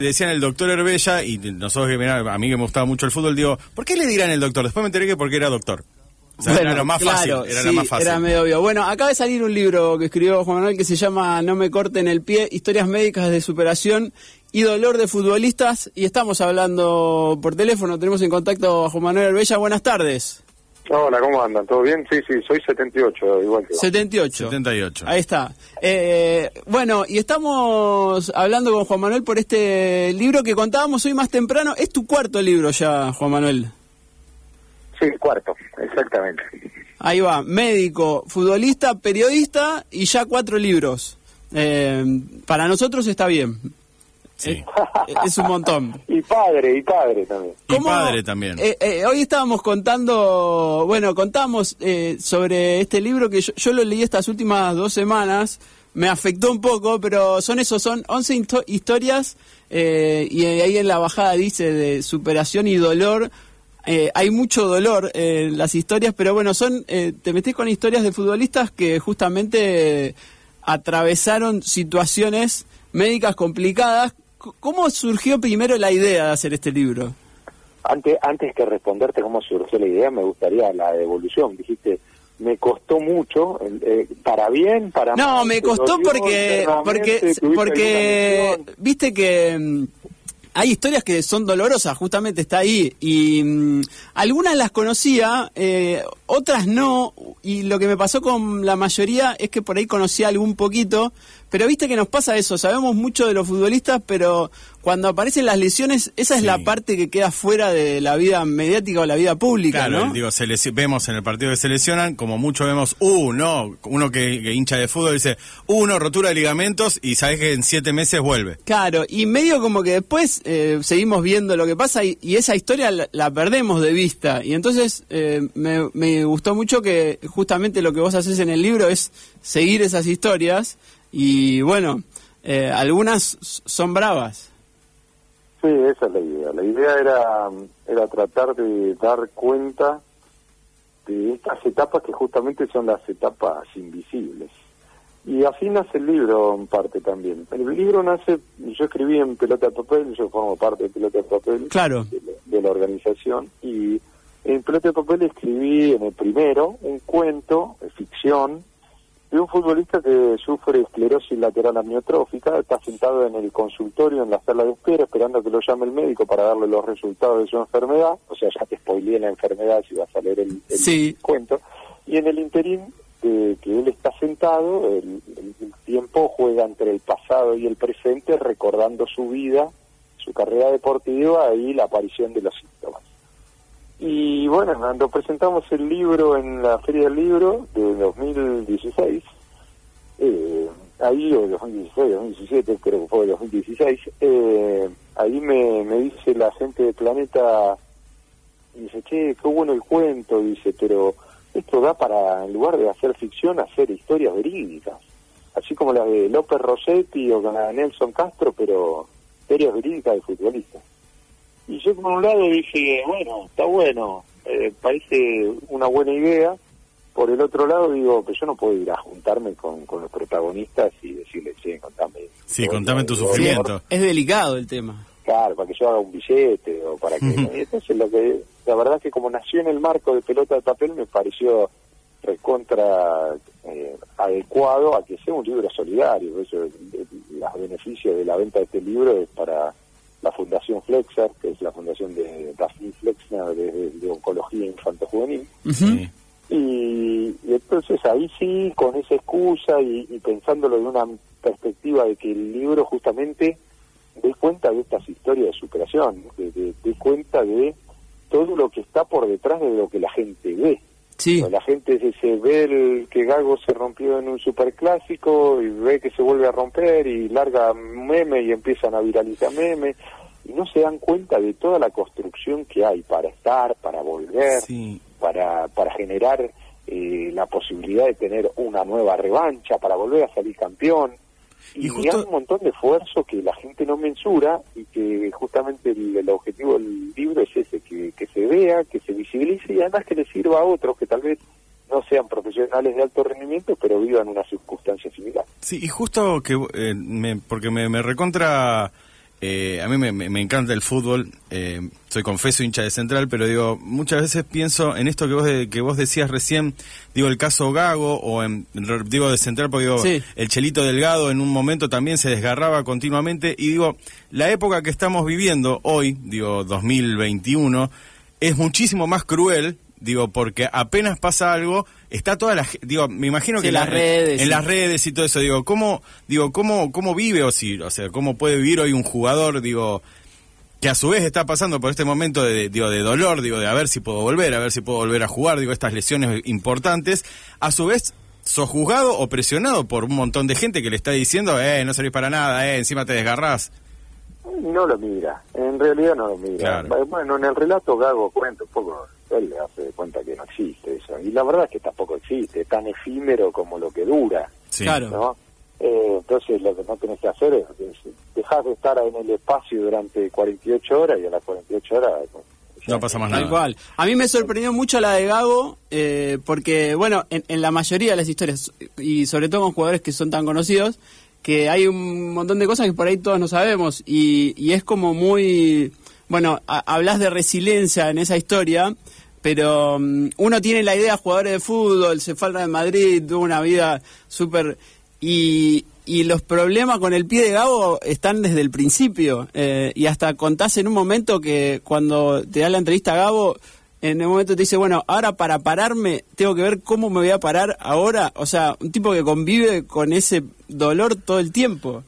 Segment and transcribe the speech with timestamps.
[0.00, 3.12] Decían el doctor Herbella, y nosotros que mirá, a mí que me gustaba mucho el
[3.12, 4.64] fútbol, digo, ¿por qué le dirán el doctor?
[4.64, 5.84] Después me enteré que porque era doctor.
[6.36, 8.08] O sea, era lo más claro, fácil, era sí, lo más fácil.
[8.08, 8.60] Era medio obvio.
[8.60, 11.70] Bueno, acaba de salir un libro que escribió Juan Manuel que se llama No me
[11.70, 14.12] corten el pie, historias médicas de superación
[14.50, 15.92] y dolor de futbolistas.
[15.94, 19.58] Y estamos hablando por teléfono, tenemos en contacto a Juan Manuel Herbella.
[19.58, 20.43] Buenas tardes.
[20.90, 21.66] Hola, ¿cómo andan?
[21.66, 22.06] ¿Todo bien?
[22.10, 23.80] Sí, sí, soy 78, igual que vos.
[23.80, 24.44] 78.
[24.50, 25.04] 78.
[25.08, 25.52] Ahí está.
[25.80, 31.30] Eh, bueno, y estamos hablando con Juan Manuel por este libro que contábamos hoy más
[31.30, 31.74] temprano.
[31.76, 33.70] Es tu cuarto libro ya, Juan Manuel.
[35.00, 36.42] Sí, cuarto, exactamente.
[36.98, 41.18] Ahí va, médico, futbolista, periodista y ya cuatro libros.
[41.52, 42.04] Eh,
[42.46, 43.58] para nosotros está bien.
[44.44, 44.64] Sí.
[45.24, 46.00] Es un montón.
[46.08, 47.54] Y padre, y padre también.
[47.68, 48.58] Y ¿Cómo- padre también.
[48.58, 53.84] eh, eh, hoy estábamos contando, bueno, contamos eh, sobre este libro que yo, yo lo
[53.84, 55.60] leí estas últimas dos semanas,
[55.94, 59.36] me afectó un poco, pero son esos, son 11 histo- historias
[59.70, 63.30] eh, y ahí en la bajada dice de superación y dolor.
[63.86, 68.02] Eh, hay mucho dolor en las historias, pero bueno, son eh, te metes con historias
[68.02, 70.14] de futbolistas que justamente
[70.62, 74.14] atravesaron situaciones médicas complicadas.
[74.60, 77.14] ¿Cómo surgió primero la idea de hacer este libro?
[77.82, 81.56] Antes, antes que responderte cómo surgió la idea, me gustaría la devolución.
[81.56, 81.98] Dijiste,
[82.38, 89.14] me costó mucho, eh, para bien, para No, mal, me costó porque porque porque viste
[89.14, 89.84] que mm,
[90.54, 93.82] hay historias que son dolorosas, justamente está ahí y mm,
[94.14, 99.50] algunas las conocía, eh, otras no y lo que me pasó con la mayoría es
[99.50, 101.12] que por ahí conocía algún poquito,
[101.54, 105.56] pero viste que nos pasa eso, sabemos mucho de los futbolistas, pero cuando aparecen las
[105.56, 106.46] lesiones esa es Sí.
[106.46, 110.12] la parte que queda fuera de la vida mediática o la vida pública, Claro, ¿no?
[110.12, 114.10] digo, se vemos en el partido que se lesionan, como mucho vemos, uh, no, uno
[114.10, 115.36] que, que hincha de fútbol dice,
[115.68, 118.56] uh, no, rotura de ligamentos, y sabes que en siete meses vuelve.
[118.64, 122.56] Claro, y medio como que después eh, seguimos viendo lo que pasa y, y esa
[122.56, 124.44] historia la, la perdemos de vista.
[124.44, 128.60] Y entonces eh, me, me gustó mucho que justamente lo que vos haces en el
[128.60, 130.78] libro es seguir esas historias
[131.16, 132.02] y bueno,
[132.42, 134.50] eh, algunas son bravas.
[135.62, 136.52] Sí, esa es la idea.
[136.52, 137.48] La idea era,
[137.86, 140.00] era tratar de dar cuenta
[141.06, 144.50] de estas etapas que justamente son las etapas invisibles.
[145.26, 147.46] Y así nace el libro en parte también.
[147.50, 151.24] El libro nace, yo escribí en Pelota de Papel, yo formo parte de Pelota de
[151.24, 152.04] Papel, Claro.
[152.04, 153.98] de, la- de la organización, y
[154.44, 158.62] en Pelota de Papel escribí en el primero un cuento, de ficción,
[159.34, 164.38] de un futbolista que sufre esclerosis lateral amiotrófica, está sentado en el consultorio, en la
[164.38, 167.56] sala de espera, esperando que lo llame el médico para darle los resultados de su
[167.58, 168.16] enfermedad.
[168.28, 171.16] O sea, ya te spoileé la enfermedad si vas a leer el, el Sí.
[171.20, 171.60] cuento.
[172.06, 175.20] Y en el interín eh, que él está sentado, el,
[175.84, 179.68] tiempo juega entre el pasado y el presente, recordando su vida,
[180.16, 183.02] su carrera deportiva y la aparición de los síntomas.
[183.98, 189.22] Y bueno, cuando presentamos el libro en la Feria del Libro de 2016,
[190.18, 190.68] eh,
[190.98, 196.82] ahí, o 2016, 2017, creo que fue 2016, eh, ahí me, me dice la gente
[196.82, 197.76] de Planeta,
[198.74, 201.14] dice, che, qué bueno el cuento, dice, pero
[201.52, 204.98] esto da para, en lugar de hacer ficción, hacer historias verídicas,
[205.54, 209.06] así como las de López Rossetti o de Nelson Castro, pero
[209.40, 210.82] historias verídicas de futbolistas.
[211.66, 216.54] Y yo por un lado dije, bueno, está bueno, eh, parece una buena idea.
[217.14, 220.10] Por el otro lado digo, que yo no puedo ir a juntarme con, con los
[220.10, 222.20] protagonistas y decirles, sí, contame.
[222.44, 223.30] Sí, contame tu dolor".
[223.30, 223.82] sufrimiento.
[223.88, 225.06] Es delicado el tema.
[225.24, 227.26] Claro, para que yo haga un billete o para que...
[227.54, 230.92] Entonces lo que, la verdad que como nació en el marco de pelota de papel
[230.94, 231.70] me pareció
[232.24, 236.32] recontra eh, adecuado a que sea un libro solidario.
[236.32, 239.72] Por eso los beneficios de la venta de este libro es para
[240.24, 245.46] la Fundación Flexer, que es la fundación de Daphne Flexner de, de Oncología Infanto Juvenil.
[245.64, 245.72] Ujú.
[245.74, 246.10] Sí.
[246.50, 251.06] Y, y entonces ahí sí, con esa excusa y, y pensándolo de una
[251.42, 253.56] perspectiva de que el libro justamente
[254.22, 257.74] dé cuenta de estas historias de superación, que de- dé cuenta de
[258.30, 260.80] todo lo que está por detrás de lo que la gente ve.
[261.18, 261.42] Sí.
[261.50, 266.00] La gente se, se ve el, que Gago se rompió en un superclásico y ve
[266.00, 269.96] que se vuelve a romper y larga meme y empiezan a viralizar memes
[270.44, 274.60] y no se dan cuenta de toda la construcción que hay para estar, para volver,
[274.62, 275.00] Sí.
[275.20, 276.50] para, para generar
[276.86, 281.12] eh, la posibilidad de tener una nueva revancha, para volver a salir campeón.
[281.74, 284.60] Y Y, justo- hay un montón de esfuerzo que la gente no mensura
[284.94, 289.74] que justamente el, objetivo del libro es ese, que, que se vea, que se visibilice
[289.74, 291.38] y además que le sirva a otros que tal vez
[291.90, 295.44] no sean profesionales de alto rendimiento, pero vivan una circunstancia similar.
[295.60, 298.92] Sí, y justo que, eh, me, porque me recontra
[299.46, 303.78] eh, a mí me, encanta el fútbol, eh, soy confeso hincha de Central, pero digo,
[303.78, 306.72] muchas veces pienso en esto que vos, de- que vos decías recién,
[307.14, 308.66] digo, el caso Gago, o en,
[309.06, 310.22] digo de Central, porque digo, Sí.
[310.36, 313.98] el Chelito Delgado en un momento también se desgarraba continuamente, y digo,
[314.30, 317.90] la época que estamos viviendo hoy, digo, 2021,
[318.40, 323.58] es muchísimo más cruel, digo, porque apenas pasa algo, está toda la, digo, me imagino
[323.60, 324.50] Sí, que las la- redes, en sí.
[324.50, 328.10] las redes y todo eso, digo, ¿cómo, digo, cómo, cómo vive o si, o sea,
[328.10, 330.02] cómo puede vivir hoy un jugador, digo,
[330.80, 333.66] que a su vez está pasando por este momento de, digo, de dolor, digo, de
[333.66, 336.42] a ver si puedo volver, a ver si puedo volver a jugar, digo, estas lesiones
[336.44, 337.24] importantes,
[337.58, 338.12] a su vez
[338.42, 341.94] sos juzgado o presionado por un montón de gente que le está diciendo, eh, no
[341.94, 343.72] servís para nada, eh, encima te desgarrás.
[344.60, 346.82] No lo mira, en realidad no lo mira.
[346.82, 347.06] Claro.
[347.06, 350.44] Bueno, en el relato Gago cuenta un poco, él le hace de cuenta que no
[350.44, 351.18] existe eso.
[351.20, 354.84] Y la verdad es que tampoco existe, es tan efímero como lo que dura, Sí.
[354.84, 355.08] Claro.
[355.10, 355.36] ¿no?
[355.80, 357.96] Eh, entonces lo que no tenés que hacer es, es
[358.34, 362.12] dejar de estar en el espacio durante 48 horas y a las 48 horas...
[362.86, 363.50] No pasa más Tal nada.
[363.50, 363.76] cual.
[363.96, 368.10] A mí me sorprendió mucho la de Gago, eh, porque, bueno, en, en la mayoría
[368.10, 370.98] de las historias, y sobre todo con jugadores que son tan conocidos,
[371.42, 374.84] que hay un montón de cosas que por ahí todos no sabemos, y, y es
[374.84, 375.92] como muy.
[376.28, 378.94] Bueno, hablas de resiliencia en esa historia,
[379.44, 383.60] pero mm, uno tiene la idea, jugadores de fútbol, se falta de Madrid, tuvo una
[383.60, 384.78] vida súper.
[385.20, 389.48] Y, y los problemas con el pie de Gabo están desde el principio.
[389.52, 393.56] eh, y hasta contás en un momento que cuando te da la entrevista a Gabo,
[394.00, 397.30] en un momento te dice, bueno, ahora para pararme tengo que ver cómo me voy
[397.30, 398.32] a parar ahora.
[398.36, 402.02] O sea, un tipo que convive con ese dolor todo el tiempo.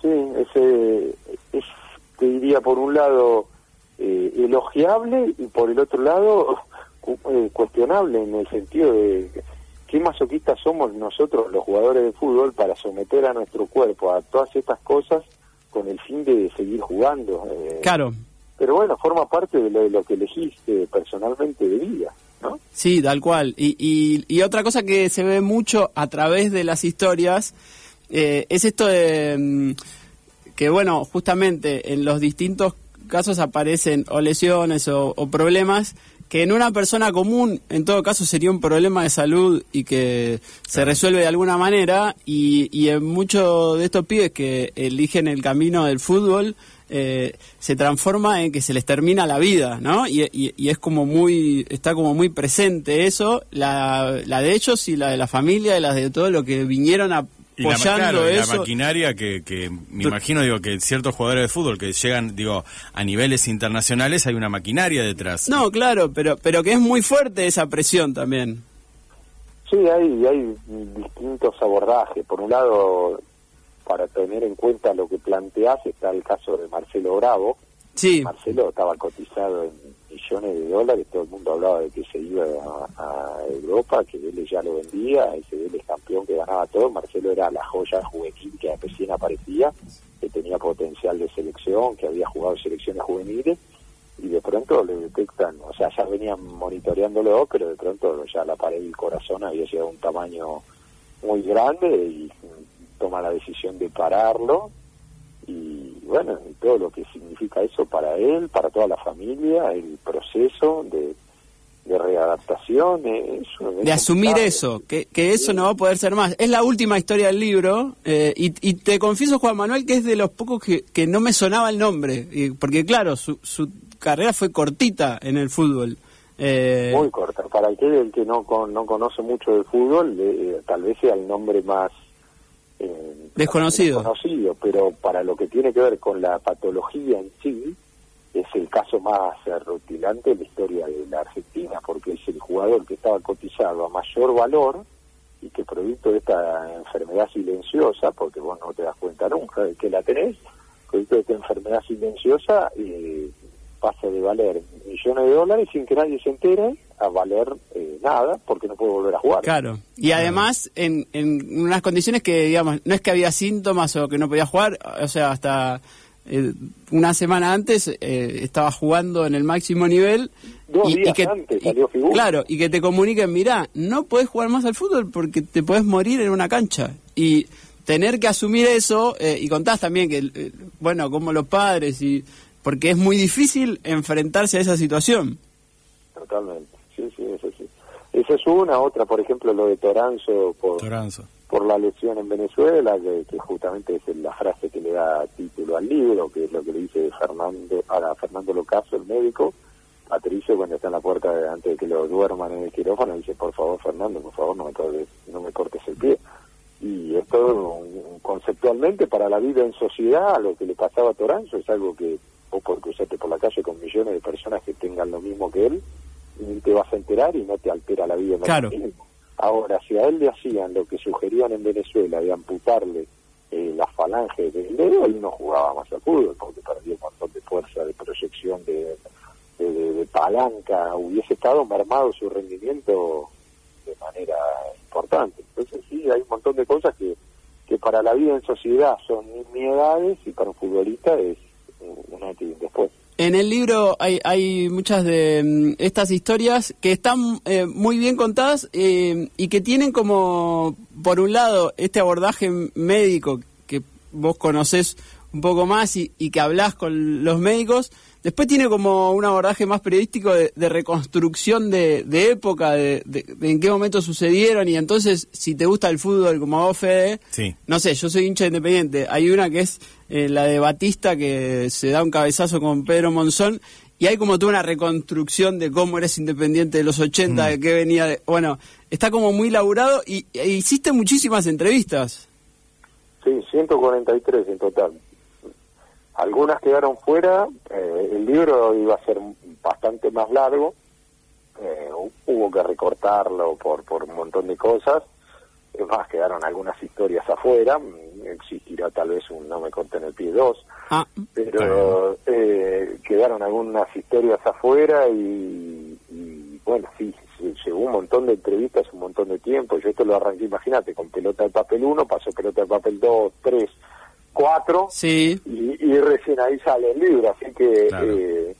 [0.00, 1.08] Sí, ese
[1.52, 1.64] es,
[2.20, 3.48] te diría, por un lado
[3.98, 6.58] eh, elogiable y por el otro lado
[7.00, 9.30] cu- eh, cuestionable en el sentido de
[9.86, 14.54] qué masoquistas somos nosotros los jugadores de fútbol para someter a nuestro cuerpo a todas
[14.56, 15.22] estas cosas
[15.70, 17.46] con el fin de seguir jugando.
[17.50, 17.80] eh.
[17.82, 18.12] Claro.
[18.56, 22.60] Pero bueno, forma parte de lo, de lo que elegiste personalmente de vida, ¿no?
[22.72, 23.52] Sí, tal cual.
[23.56, 27.52] Y, y, y otra cosa que se ve mucho a través de las historias
[28.10, 29.72] eh, es esto de mm,
[30.54, 32.74] que, bueno, justamente en los distintos
[33.08, 35.94] casos aparecen o lesiones o, o problemas
[36.28, 40.40] que en una persona común, en todo caso, sería un problema de salud y que
[40.66, 42.16] se resuelve de alguna manera.
[42.24, 46.56] Y, y en muchos de estos pibes que eligen el camino del fútbol,
[46.88, 50.06] eh, se transforma en que se les termina la vida, ¿no?
[50.08, 54.88] Y, y- y es como muy, está como muy presente eso, la, la de ellos
[54.88, 57.12] y la de la familia y la de todo lo que vinieron
[57.56, 61.48] Y la, claro, y la maquinaria que, que me imagino digo que ciertos jugadores de
[61.48, 65.48] fútbol que llegan digo a niveles internacionales hay una maquinaria detrás.
[65.48, 68.64] No, claro, pero, pero que es muy fuerte esa presión también.
[69.70, 72.26] Sí, hay, hay distintos abordajes.
[72.26, 73.20] Por un lado,
[73.84, 77.56] para tener en cuenta lo que planteás, está el caso de Marcelo Bravo.
[77.94, 79.70] Sí, Marcelo estaba cotizado en
[80.10, 82.44] millones de dólares, todo el mundo hablaba de que se iba
[82.96, 87.50] a, Europa, que Vélez ya lo vendía, ese Vélez campeón que ganaba todo, Marcelo era
[87.50, 89.72] la joya juvenil que recién aparecía,
[90.20, 93.58] que tenía potencial de selección, que había jugado selecciones juveniles,
[94.18, 98.56] y de pronto le detectan, o sea, ya venían monitoreándolo, pero de pronto ya la
[98.56, 100.62] pared del corazón había llegado a un tamaño
[101.22, 102.32] muy grande y
[102.98, 104.70] toma la decisión de pararlo
[106.64, 111.14] todo lo que significa eso para él, para toda la familia, el proceso de,
[111.84, 113.42] de readaptación, eh,
[113.82, 116.34] de asumir eso, que, que eso no va a poder ser más.
[116.38, 120.04] Es la última historia del libro, eh, y, y te confieso, Juan Manuel, que es
[120.04, 123.68] de los pocos que, que no me sonaba el nombre, y- porque claro, su, su
[123.98, 125.98] carrera fue cortita en el fútbol.
[126.38, 127.42] Eh, Muy corta.
[127.44, 131.12] Para aquel el que no con- no conoce mucho del fútbol, eh, tal vez sea
[131.14, 131.92] el nombre más
[132.84, 133.98] eh, Desconocido.
[133.98, 137.74] desconocido, pero para lo que tiene que ver con la patología en sí,
[138.32, 142.84] es el caso más rutilante de la historia de la Argentina, porque es el jugador
[142.84, 144.84] que estaba cotizado a mayor valor
[145.40, 149.74] y que producto de esta enfermedad silenciosa, porque vos no te das cuenta nunca de
[149.74, 150.36] que la tenés,
[150.90, 153.30] producto de esta enfermedad silenciosa, eh,
[153.84, 158.38] pasa de valer millones de dólares sin que nadie se entere a valer eh, nada
[158.46, 159.42] porque no puede volver a jugar.
[159.42, 159.78] Claro.
[159.98, 164.16] Y además, en, en unas condiciones que, digamos, no es que había síntomas o que
[164.16, 165.82] no podía jugar, o sea, hasta
[166.24, 166.54] eh,
[166.92, 167.98] una semana antes eh,
[168.40, 170.30] estaba jugando en el máximo nivel.
[170.68, 172.14] Dos días antes salió figura.
[172.14, 175.84] Claro, y que te comuniquen, mirá, no podés jugar más al fútbol porque te podés
[175.84, 176.94] morir en una cancha.
[177.14, 177.48] Y
[177.84, 182.24] tener que asumir eso, eh, y contás también que, bueno, como los padres, y
[182.64, 185.38] porque es muy difícil enfrentarse a esa situación.
[186.14, 187.68] Totalmente, sí, sí, eso sí.
[188.12, 191.24] Esa es una, otra, por ejemplo, lo de Toranzo por, Toranzo.
[191.46, 195.86] por la lesión en Venezuela, que, justamente es la frase que le da título al
[195.86, 199.52] libro, que es lo que le dice Fernando, a Fernando Locaso, el médico,
[200.08, 203.34] Patricio cuando está en la puerta antes de que lo duerman en el quirófano dice
[203.34, 206.18] por favor Fernando por favor no me cortes, no me cortes el pie
[206.80, 207.80] y esto
[208.20, 212.18] conceptualmente para la vida en sociedad lo que le pasaba a Toranzo es algo que
[212.60, 215.82] por cruzarte por la calle con millones de personas que tengan lo mismo que él
[216.40, 218.70] y te vas a enterar y no te altera la vida claro.
[219.36, 223.06] ahora si a él le hacían lo que sugerían en Venezuela de amputarle
[223.50, 227.32] eh, la falange del dedo él no jugaba más al fútbol porque perdía un montón
[227.32, 228.96] de fuerza de proyección de
[229.58, 233.28] de, palanca hubiese estado mermado su rendimiento
[233.86, 234.36] de manera
[234.84, 235.42] importante.
[235.42, 237.14] Entonces sí, hay un montón de cosas que,
[237.66, 241.38] que para la vida en sociedad son nimiedades y para un futbolista es
[243.16, 248.16] En el libro hay, hay muchas de mm, estas historias que están eh, muy bien
[248.16, 254.96] contadas eh, y que tienen como, por un lado, este abordaje médico que vos conocés
[255.32, 257.92] un poco más y, y que hablás con los médicos,
[258.24, 263.04] Después tiene como un abordaje más periodístico de, reconstrucción de, época, de,
[263.42, 264.66] en qué momento sucedieron.
[264.66, 267.20] Y entonces, si te gusta el fútbol como vos, Fede,
[267.66, 269.06] no sé, yo soy hincha independiente.
[269.10, 269.78] Hay una que es
[270.08, 273.60] eh, la de Batista, que se da un cabezazo con Pedro Monzón.
[273.98, 277.46] Y hay como toda una reconstrucción de cómo eres independiente de los 80, mm.
[277.46, 278.06] de qué venía.
[278.06, 282.26] De, bueno, está como muy laburado y e hiciste muchísimas entrevistas.
[283.22, 284.92] Sí, 143 en total.
[286.14, 289.18] Algunas quedaron fuera, eh, el libro iba a ser
[289.62, 290.74] bastante más largo,
[291.60, 291.90] eh,
[292.26, 295.02] hubo que recortarlo por, por un montón de cosas,
[295.72, 297.80] es más, quedaron algunas historias afuera,
[298.24, 301.04] existirá tal vez un No me corten el pie 2, ah,
[301.34, 307.12] pero eh, quedaron algunas historias afuera y, y bueno, sí,
[307.64, 311.08] llegó un montón de entrevistas, un montón de tiempo, yo esto lo arranqué, imagínate, con
[311.08, 313.70] pelota de papel 1, pasó pelota de papel 2, 3,
[314.34, 315.40] cuatro sí.
[315.46, 318.56] y, recién ahí sale el libro, así que eh,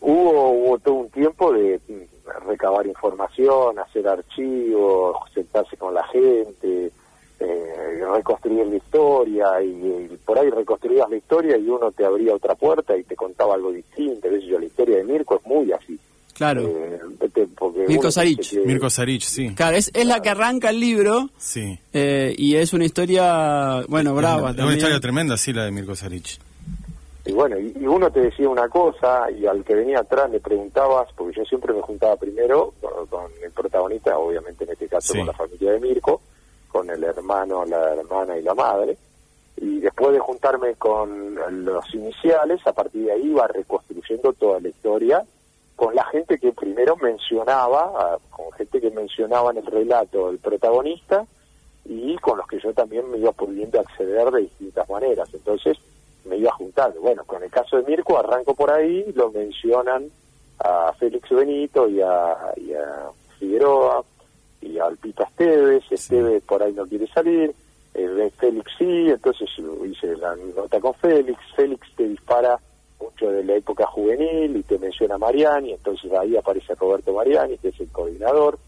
[0.00, 6.90] hubo, hubo todo un tiempo de mm, recabar información, hacer archivos, sentarse con la gente,
[7.38, 12.54] eh, reconstruir la historia y, por ahí reconstruías la historia y uno te abría otra
[12.54, 15.98] puerta y te contaba algo distinto, yo la historia de Mirko es muy así.
[16.36, 16.68] Claro.
[16.68, 17.00] Eh,
[17.88, 18.52] Mirko Sarich.
[18.64, 19.54] Mirko Sarich, sí.
[19.54, 21.30] Claro, es, es la que arranca el libro.
[21.38, 21.78] Sí.
[21.94, 24.50] Eh, y es una historia, bueno, brava.
[24.50, 26.38] Es una, historia tremenda, sí, la de Mirko Sarich.
[27.24, 31.08] Y bueno, y, uno te decía una cosa y al que venía atrás le preguntabas,
[31.16, 32.74] porque yo siempre me juntaba primero
[33.08, 36.20] con, el protagonista, obviamente en este caso con la familia de Mirko,
[36.68, 38.96] con el hermano, la hermana y la madre.
[39.56, 44.68] Y después de juntarme con los iniciales, a partir de ahí iba reconstruyendo toda la
[44.68, 45.24] historia
[45.76, 51.24] con la gente que primero mencionaba, con gente que mencionaba en el relato el protagonista
[51.84, 55.28] y con los que yo también me iba pudiendo acceder de distintas maneras.
[55.32, 55.76] Entonces
[56.24, 57.00] me iba juntando.
[57.00, 60.10] Bueno, con el caso de Mirko arranco por ahí, lo mencionan
[60.58, 64.02] a Félix Benito y a, y a Figueroa
[64.62, 67.54] y a Alpita Esteves, Esteves por ahí no quiere salir,
[67.94, 69.48] eh, Félix sí, entonces
[69.84, 72.58] hice la nota con Félix, Félix te dispara
[73.00, 77.68] mucho de la época juvenil y te menciona Mariani, entonces ahí aparece Roberto Mariani, que
[77.68, 78.58] es el coordinador,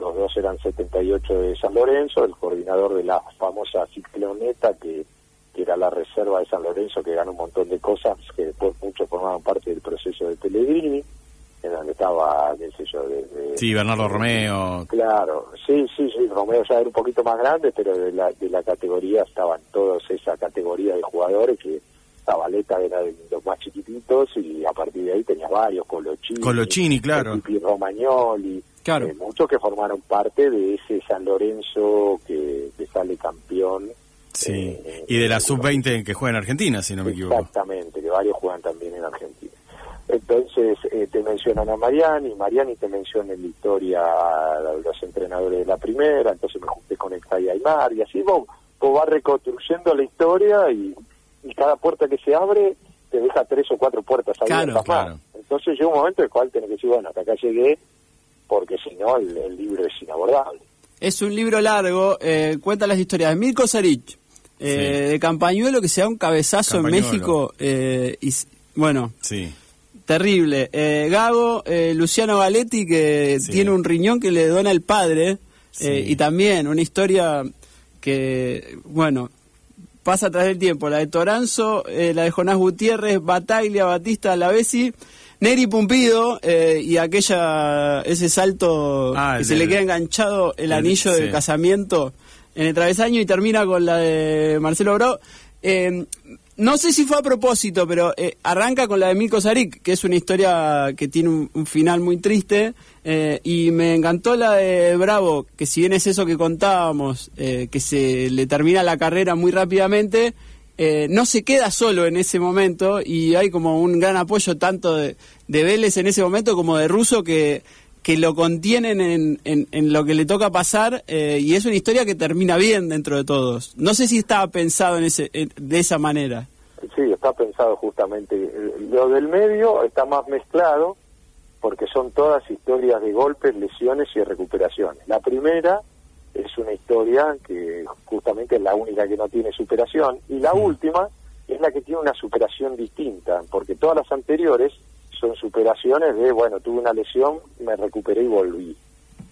[0.00, 5.04] los dos eran 78 de San Lorenzo, el coordinador de la famosa cicloneta que,
[5.54, 8.74] que era la reserva de San Lorenzo, que ganó un montón de cosas, que después
[8.82, 11.02] muchos formaban parte del proceso de Pellegrini,
[11.62, 14.86] en donde estaba, qué sé yo, de, Sí, Bernardo Romeo.
[14.88, 18.48] Claro, sí, sí, sí, Romeo ya era un poquito más grande, pero de la, de
[18.48, 21.80] la categoría estaban todos esa categoría de jugadores que
[22.24, 23.57] Zabaleta era de los más
[24.36, 27.40] y a partir de ahí tenía varios, Colochini, Colochini claro.
[27.46, 29.06] y Romagnoli, claro.
[29.06, 33.90] Eh, muchos que formaron parte de ese San Lorenzo que, sale campeón.
[34.32, 37.34] Sí, eh, y de la sub-20 que juega en Argentina, si no me equivoco.
[37.34, 39.52] Exactamente, que varios juegan también en Argentina.
[40.08, 45.58] Entonces eh, te mencionan a Mariani, Mariani te menciona en la historia a los entrenadores
[45.60, 48.46] de la primera, entonces me junté con el y Aymar y así vos,
[48.80, 50.94] vos vas reconstruyendo la historia y
[51.42, 52.76] y cada puerta que se abre
[53.18, 55.16] te deja tres o cuatro puertas abiertas más.
[55.34, 57.78] Entonces llega un momento en el cual tenés que decir, bueno, hasta acá llegué,
[58.46, 60.60] porque si no el, libro es inabordable.
[61.00, 64.18] Es un libro largo, eh, cuenta las historias de Mirko Sarich,
[64.58, 68.32] eh, de Campañuelo que se da un cabezazo en México, eh, y
[68.74, 69.52] bueno, sí.
[70.04, 70.68] terrible.
[70.72, 71.62] Eh, Gago,
[71.94, 75.38] Luciano Galetti que tiene un riñón que le dona el padre,
[75.80, 77.44] y también una historia
[78.00, 79.30] que, bueno,
[80.08, 80.88] pasa a través del tiempo.
[80.88, 84.90] La de Toranzo, eh, la de Jonás Gutiérrez, Bataglia, Batista, Lavesi,
[85.40, 91.12] Neri Pumpido eh, y aquella ese salto ah, que se le queda enganchado el anillo
[91.12, 92.14] del casamiento
[92.54, 95.20] en el travesaño y termina con la de Marcelo Bro.
[95.60, 96.06] Eh,
[96.58, 99.92] no sé si fue a propósito, pero eh, arranca con la de Milko Sarik, que
[99.92, 102.74] es una historia que tiene un, final muy triste.
[103.04, 107.68] Eh, y me encantó la de Bravo, que si bien es eso que contábamos, eh,
[107.70, 110.34] que se le termina la carrera muy rápidamente,
[111.10, 115.16] no se queda solo en ese momento y hay como un gran apoyo tanto de,
[115.48, 117.64] de Vélez en ese momento como de Russo que
[118.08, 122.06] que lo contienen en, en, lo que le toca pasar eh, y es una historia
[122.06, 123.76] que termina bien dentro de todos.
[123.76, 126.48] No sé si estaba pensado en ese, de esa manera.
[126.96, 128.50] Sí, está pensado justamente.
[128.90, 130.96] Lo del medio está más mezclado
[131.60, 135.06] porque son todas historias de golpes, lesiones y recuperaciones.
[135.06, 135.82] La primera
[136.32, 141.10] es una historia que justamente es la única que no tiene superación y la última
[141.46, 144.72] es la que tiene una superación distinta, porque todas las anteriores
[145.18, 148.76] son superaciones de, bueno, tuve una lesión, me recuperé y volví.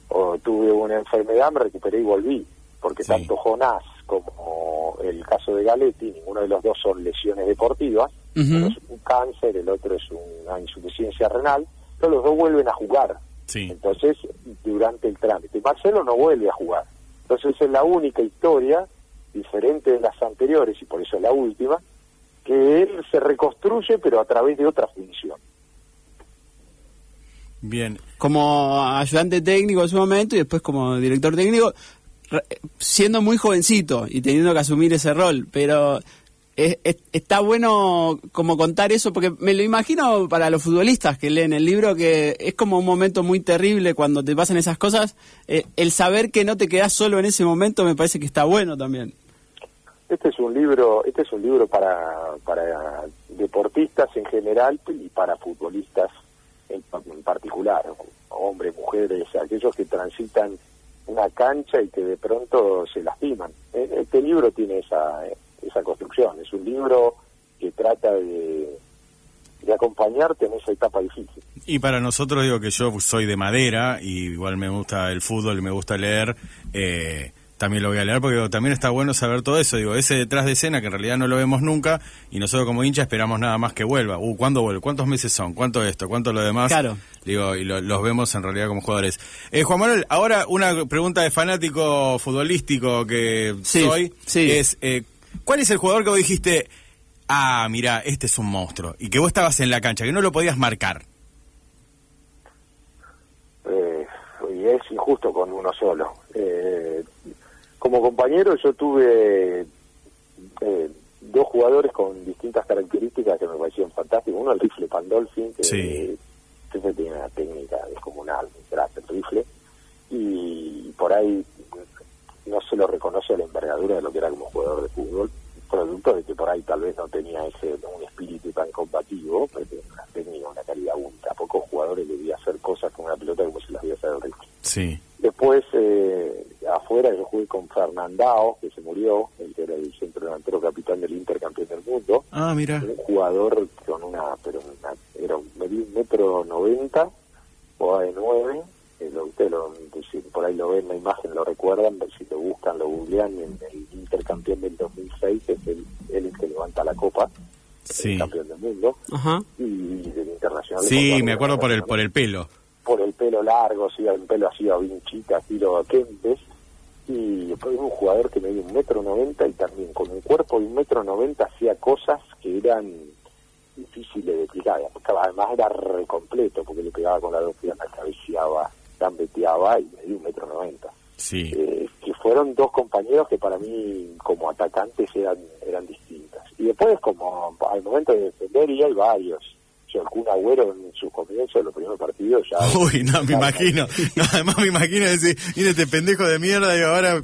[0.09, 2.47] O tuve una enfermedad, me recuperé y volví.
[2.81, 8.11] Porque tanto Jonás como el caso de Galetti, ninguno de los dos son lesiones deportivas.
[8.37, 11.67] Uno es un cáncer, el otro es una insuficiencia renal,
[11.99, 13.17] pero los dos vuelven a jugar.
[13.55, 14.17] Entonces,
[14.63, 15.61] durante el trámite.
[15.61, 16.85] Marcelo no vuelve a jugar.
[17.23, 18.87] Entonces es la única historia,
[19.33, 21.79] diferente de las anteriores, y por eso es la última,
[22.45, 25.39] que él se reconstruye, pero a través de otra función.
[27.61, 27.99] Bien.
[28.19, 31.75] Como ayudante técnico en su momento y después como director técnico,
[32.79, 36.01] siendo muy jovencito y teniendo que asumir ese rol, pero
[36.57, 41.67] está bueno como contar eso, porque me lo imagino para los futbolistas que leen el
[41.67, 45.17] libro, que es como un momento muy terrible cuando te pasan esas cosas,
[45.49, 48.45] eh, el saber que no te quedas solo en ese momento me parece que está
[48.45, 49.13] bueno también.
[50.09, 51.99] Este es un libro, este es un libro para,
[52.45, 56.11] para deportistas en general y para futbolistas
[56.69, 56.83] en,
[57.23, 57.85] particular,
[58.31, 60.59] hombres, mujeres, aquellos que transitan
[61.07, 63.51] una cancha y que de pronto se lastiman.
[63.73, 65.23] E, este libro tiene esa,
[65.63, 67.15] esa construcción, es un libro
[67.59, 68.79] que trata de,
[69.63, 71.43] de acompañarte en esa etapa difícil.
[71.67, 75.63] Y para nosotros digo que yo soy de madera y igual me gusta el fútbol
[75.63, 76.37] me gusta leer.
[76.73, 79.77] Eh, también lo voy a leer porque también está bueno saber todo eso.
[79.77, 82.85] Digo, ese detrás de escena que en realidad no lo vemos nunca y nosotros como
[82.85, 84.19] hincha esperamos nada más que vuelva.
[84.19, 84.81] Uh, ¿cuándo vuelve?
[84.81, 85.55] ¿Cuántos meses son?
[85.55, 86.09] ¿Cuánto esto?
[86.09, 86.69] ¿Cuánto lo demás?
[86.69, 86.99] Claro.
[87.25, 89.19] Digo, y los vemos en realidad como jugadores.
[89.51, 95.03] Eh, Juan Manuel, ahora una pregunta de fanático futbolístico que soy es, eh,
[95.45, 96.69] ¿cuál es el jugador que vos dijiste,
[97.27, 98.95] ah, mira, este es un monstruo?
[98.99, 101.05] Y que vos estabas en la cancha, que no lo podías marcar.
[103.65, 104.07] Eh,
[104.55, 106.13] y es injusto con uno solo.
[106.35, 107.03] Eh,
[107.87, 109.65] como compañero yo tuve
[110.61, 114.41] eh, dos jugadores con distintas características que me parecieron fantásticos.
[114.41, 116.19] Uno el rifle Pandolfin, que sí.
[116.73, 119.45] tiene una técnica descomunal, el rifle,
[120.11, 121.45] y por ahí
[122.47, 125.31] no se lo reconoce a la envergadura de lo que era como jugador de fútbol,
[125.67, 129.67] producto de que por ahí tal vez no tenía ese un espíritu tan combativo, pero
[129.93, 131.35] una técnica, una calidad única.
[131.35, 134.33] pocos jugadores debía hacer cosas con una pelota como se las había hacer el.
[134.63, 135.01] Sí.
[135.19, 140.27] Después, eh, afuera, yo jugué con Fernandao, que se murió, el que era el centro
[140.27, 142.25] delantero capitán del Inter, campeón del mundo.
[142.31, 142.83] Ah, mira.
[142.85, 144.61] Un jugador con una, pero
[145.19, 145.51] era un,
[145.95, 147.09] metro noventa,
[147.79, 148.63] o de nueve.
[149.01, 149.75] Eh, lo, usted lo,
[150.11, 153.59] si por ahí lo ven la imagen, lo recuerdan, si lo buscan, lo googlean, en
[153.73, 157.29] el Inter campeón del 2006 es el, el que levanta la copa.
[157.85, 158.19] Sí.
[158.19, 159.41] campeón del mundo Ajá.
[159.59, 160.85] y del internacional.
[160.85, 162.49] Sí, me acuerdo por el por el pelo
[162.87, 166.39] por el pelo largo, sí, el pelo así a vinchita, estilo Kempes,
[167.09, 170.67] y después un jugador que medía un metro noventa y también con un cuerpo de
[170.67, 172.93] un metro noventa hacía cosas que eran
[173.77, 178.71] difíciles de explicar, además era re completo porque le pegaba con la dos piernas, cabeceaba,
[178.99, 180.89] gambeteaba y medía un metro noventa.
[181.17, 181.53] Sí.
[181.57, 186.43] Eh, que fueron dos compañeros que para mí como atacantes eran, eran distintas.
[186.59, 189.57] Y después como al momento de defender y hay varios,
[189.99, 192.59] el Kun Agüero en sus comienzos, en los primeros partidos ya...
[192.79, 193.87] Uy, no, me imagino.
[194.33, 197.23] además me imagino decir, mire este pendejo de mierda y ahora...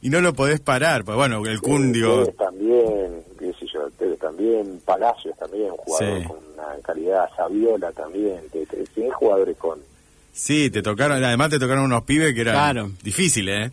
[0.00, 2.26] Y no lo podés parar, pues bueno, el Kun, digo...
[2.32, 9.56] también, qué sé yo, también, Palacios también, jugador con una calidad, Saviola también, tienes jugadores
[9.56, 9.80] con...
[10.34, 13.72] Sí, te tocaron, además te tocaron unos pibes que eran difíciles, ¿eh?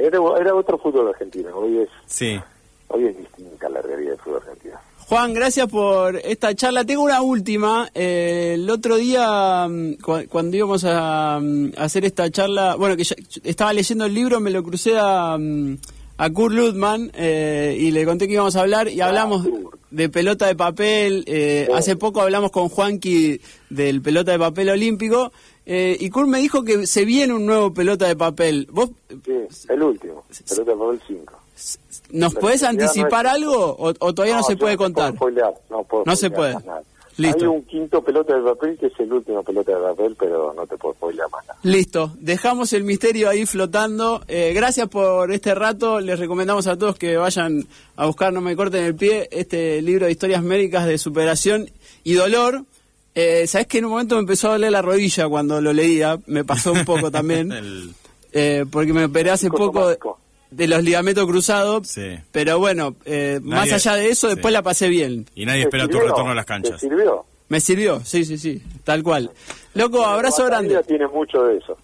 [0.00, 1.88] Era, era, otro fútbol argentino, hoy es...
[2.06, 2.38] Sí.
[2.86, 4.76] Hoy es distinta la realidad del fútbol argentino.
[5.08, 6.84] Juan, gracias por esta charla.
[6.84, 7.90] Tengo una última.
[7.94, 9.94] Eh, el otro día, mm,
[10.28, 13.04] cuando íbamos a, mm, hacer esta charla, bueno, que
[13.42, 15.76] estaba leyendo el libro, me lo crucé a, mm,
[16.18, 19.46] a Kurt Ludman eh, y le conté que íbamos a hablar y hablamos
[19.90, 21.24] de pelota de papel.
[21.26, 25.32] Eh, hace poco hablamos con Juanqui del pelota de papel olímpico
[25.70, 28.66] Eh, y Kurt me dijo que se viene un nuevo pelota de papel.
[28.72, 29.32] ¿Vos Sí,
[29.68, 31.34] el último, pelota de papel 5.
[32.12, 35.12] nos La podés no anticipar es- algo o, o todavía no, se puede contar?
[35.14, 36.54] spoilear, no puedo No se puede.
[36.54, 36.82] nada.
[37.18, 37.40] Listo.
[37.40, 40.66] Hay un quinto pelota de papel que es el último pelota de papel, pero no
[40.66, 41.58] te puedo spoilear más nada.
[41.64, 44.22] Listo, dejamos el misterio ahí flotando.
[44.28, 45.98] Eh, gracias por este rato.
[46.00, 50.06] Les recomendamos a todos que vayan a buscar, no me corten el pie, este libro
[50.06, 51.68] de historias médicas de superación
[52.04, 52.62] y dolor.
[53.14, 56.18] Eh, Sabes que en un momento me empezó a doler la rodilla cuando lo leía,
[56.26, 57.90] me pasó un poco también, El-
[58.32, 60.17] eh, porque me operé hace poco.
[60.50, 61.88] De los ligamentos cruzados.
[61.88, 62.18] Sí.
[62.32, 64.34] Pero bueno, eh, más allá de eso, sí.
[64.34, 65.26] después la pasé bien.
[65.34, 66.80] y nadie ¿Te espera tu retorno a las ¿Te canchas.
[66.80, 67.24] sirvió?
[67.48, 69.30] Me sirvió, sí, sí, sí, tal cual.
[69.72, 70.68] Loco, abrazo La grande.
[70.70, 71.78] vida tiene mucho de eso.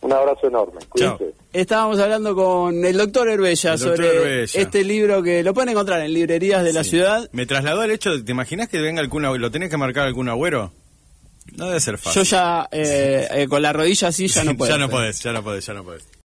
[0.00, 0.80] Un abrazo enorme.
[0.88, 1.34] Cuídense.
[1.52, 4.60] Estábamos hablando con el doctor Herbella El doctor sobre Herbella.
[4.60, 7.28] este libro que lo pueden encontrar en librerías de la ciudad.
[7.32, 10.72] Me trasladó al hecho, ¿te imaginas que venga algún lo tenés que marcar algún agüero?
[11.56, 12.22] No debe ser fácil.
[12.22, 14.70] Yo ya eh, eh, con la rodilla así ya no puedo.
[14.72, 16.06] ya no podés, ya no podés, ya no podés.